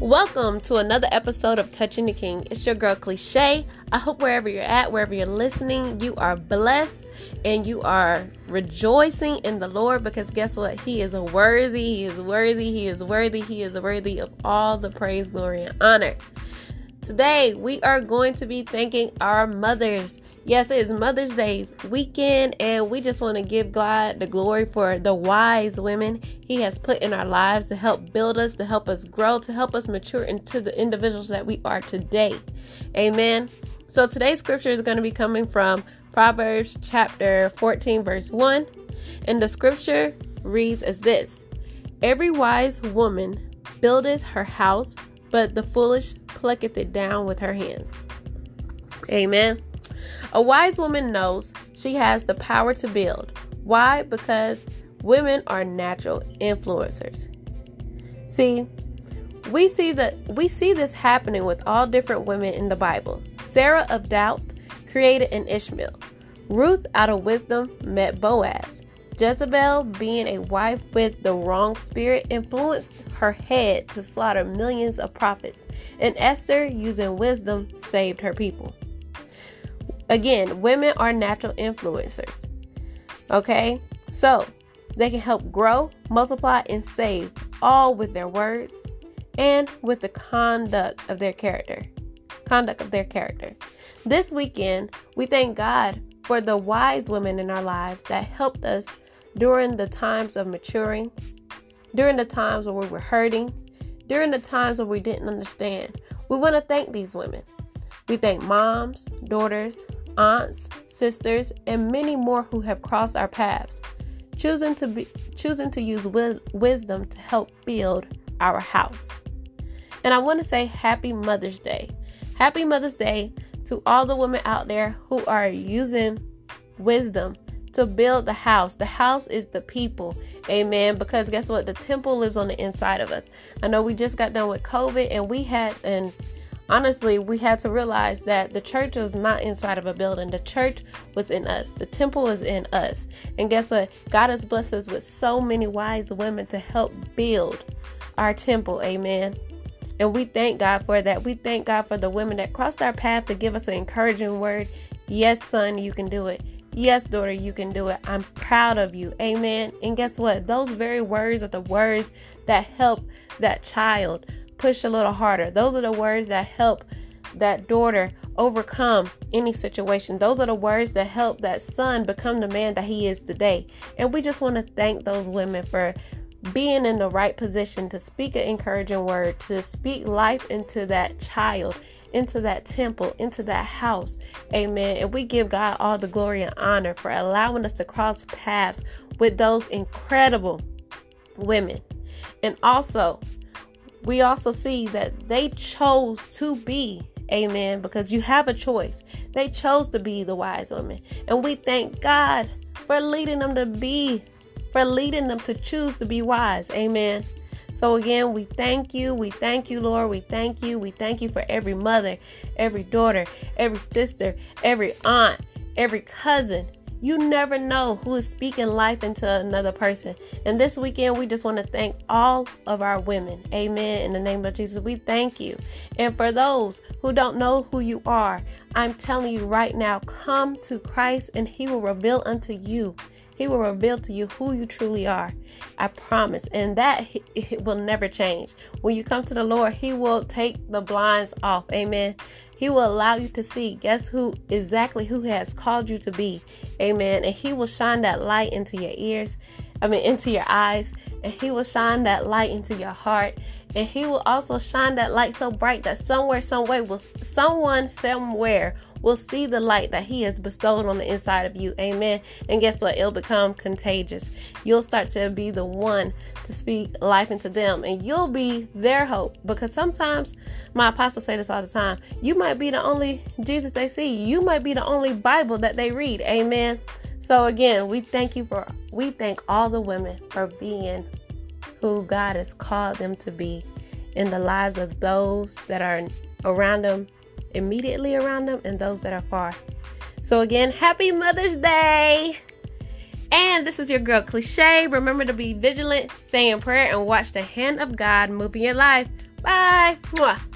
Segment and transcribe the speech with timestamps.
[0.00, 2.46] Welcome to another episode of Touching the King.
[2.50, 3.66] It's your girl Cliche.
[3.92, 7.04] I hope wherever you're at, wherever you're listening, you are blessed
[7.44, 10.80] and you are rejoicing in the Lord because guess what?
[10.80, 14.88] He is worthy, He is worthy, He is worthy, He is worthy of all the
[14.88, 16.16] praise, glory, and honor.
[17.02, 20.18] Today, we are going to be thanking our mothers.
[20.44, 24.64] Yes, it is Mother's Day's weekend, and we just want to give God the glory
[24.64, 28.64] for the wise women He has put in our lives to help build us, to
[28.64, 32.38] help us grow, to help us mature into the individuals that we are today.
[32.96, 33.48] Amen.
[33.86, 38.66] So, today's scripture is going to be coming from Proverbs chapter 14, verse 1.
[39.28, 41.44] And the scripture reads as this
[42.02, 44.96] Every wise woman buildeth her house
[45.30, 48.02] but the foolish plucketh it down with her hands.
[49.10, 49.60] Amen.
[50.32, 53.32] A wise woman knows she has the power to build.
[53.64, 54.02] Why?
[54.02, 54.66] Because
[55.02, 57.28] women are natural influencers.
[58.30, 58.66] See,
[59.50, 63.22] we see that we see this happening with all different women in the Bible.
[63.38, 64.42] Sarah of doubt
[64.90, 65.98] created an Ishmael.
[66.48, 68.82] Ruth out of wisdom met Boaz.
[69.18, 75.12] Jezebel, being a wife with the wrong spirit, influenced her head to slaughter millions of
[75.12, 75.62] prophets,
[75.98, 78.74] and Esther, using wisdom, saved her people.
[80.10, 82.44] Again, women are natural influencers.
[83.30, 83.80] Okay?
[84.10, 84.44] So,
[84.96, 87.30] they can help grow, multiply, and save,
[87.62, 88.74] all with their words
[89.38, 91.82] and with the conduct of their character.
[92.44, 93.54] Conduct of their character.
[94.04, 98.86] This weekend, we thank God for the wise women in our lives that helped us
[99.38, 101.10] during the times of maturing,
[101.94, 103.54] during the times when we were hurting,
[104.08, 106.00] during the times when we didn't understand.
[106.28, 107.42] We want to thank these women.
[108.08, 109.84] We thank moms, daughters,
[110.20, 113.80] aunts, sisters, and many more who have crossed our paths,
[114.36, 118.06] choosing to be choosing to use wi- wisdom to help build
[118.40, 119.18] our house.
[120.04, 121.90] And I want to say happy Mother's Day.
[122.36, 123.32] Happy Mother's Day
[123.64, 126.18] to all the women out there who are using
[126.78, 127.34] wisdom
[127.72, 128.74] to build the house.
[128.74, 130.16] The house is the people.
[130.48, 130.96] Amen.
[130.96, 131.66] Because guess what?
[131.66, 133.24] The temple lives on the inside of us.
[133.62, 136.12] I know we just got done with COVID and we had, and
[136.70, 140.30] honestly, we had to realize that the church was not inside of a building.
[140.30, 140.82] The church
[141.14, 141.70] was in us.
[141.76, 143.08] The temple is in us.
[143.38, 143.90] And guess what?
[144.10, 147.64] God has blessed us with so many wise women to help build
[148.16, 148.80] our temple.
[148.82, 149.36] Amen.
[149.98, 151.24] And we thank God for that.
[151.24, 154.40] We thank God for the women that crossed our path to give us an encouraging
[154.40, 154.66] word.
[155.08, 156.40] Yes, son, you can do it.
[156.72, 157.98] Yes, daughter, you can do it.
[158.04, 159.12] I'm proud of you.
[159.20, 159.72] Amen.
[159.82, 160.46] And guess what?
[160.46, 162.12] Those very words are the words
[162.46, 163.04] that help
[163.40, 164.26] that child
[164.60, 165.50] push a little harder.
[165.50, 166.84] Those are the words that help
[167.34, 170.18] that daughter overcome any situation.
[170.18, 173.66] Those are the words that help that son become the man that he is today.
[173.98, 175.94] And we just want to thank those women for
[176.52, 181.18] being in the right position to speak an encouraging word, to speak life into that
[181.18, 181.76] child
[182.12, 184.18] into that temple, into that house.
[184.52, 184.96] Amen.
[184.96, 188.82] And we give God all the glory and honor for allowing us to cross paths
[189.20, 190.60] with those incredible
[191.36, 191.80] women.
[192.42, 193.20] And also,
[194.04, 197.02] we also see that they chose to be
[197.32, 197.80] Amen.
[197.80, 199.02] Because you have a choice.
[199.32, 201.00] They chose to be the wise women.
[201.28, 204.22] And we thank God for leading them to be,
[204.72, 206.70] for leading them to choose to be wise.
[206.70, 207.24] Amen.
[207.70, 209.14] So, again, we thank you.
[209.14, 210.10] We thank you, Lord.
[210.10, 210.78] We thank you.
[210.78, 212.16] We thank you for every mother,
[212.56, 214.34] every daughter, every sister,
[214.64, 215.40] every aunt,
[215.76, 216.66] every cousin.
[217.02, 220.14] You never know who is speaking life into another person.
[220.44, 223.42] And this weekend, we just want to thank all of our women.
[223.54, 224.02] Amen.
[224.02, 225.56] In the name of Jesus, we thank you.
[225.98, 228.42] And for those who don't know who you are,
[228.74, 232.94] I'm telling you right now come to Christ and He will reveal unto you
[233.40, 235.32] he will reveal to you who you truly are.
[235.78, 236.46] I promise.
[236.48, 238.52] And that it will never change.
[238.82, 241.64] When you come to the Lord, He will take the blinds off.
[241.72, 242.16] Amen.
[242.58, 243.76] He will allow you to see.
[243.76, 246.42] Guess who exactly who has called you to be.
[246.82, 247.24] Amen.
[247.24, 249.38] And He will shine that light into your ears.
[249.82, 250.92] I mean, into your eyes,
[251.24, 253.38] and He will shine that light into your heart,
[253.74, 257.88] and He will also shine that light so bright that somewhere, some way, will someone
[257.88, 261.74] somewhere will see the light that He has bestowed on the inside of you.
[261.80, 262.20] Amen.
[262.48, 262.98] And guess what?
[262.98, 264.30] It'll become contagious.
[264.64, 266.12] You'll start to be the one
[266.44, 269.36] to speak life into them, and you'll be their hope.
[269.46, 270.36] Because sometimes,
[270.74, 274.24] my apostles say this all the time you might be the only Jesus they see,
[274.24, 276.20] you might be the only Bible that they read.
[276.22, 276.78] Amen.
[277.20, 281.04] So again, we thank you for we thank all the women for being
[281.80, 283.64] who God has called them to be
[284.16, 286.08] in the lives of those that are
[286.44, 287.06] around them,
[287.54, 289.54] immediately around them, and those that are far.
[290.22, 292.38] So again, happy Mother's Day!
[293.32, 294.86] And this is your girl Cliche.
[294.88, 298.62] Remember to be vigilant, stay in prayer, and watch the hand of God move in
[298.62, 299.08] your life.
[299.42, 299.98] Bye.
[300.14, 300.49] Mwah.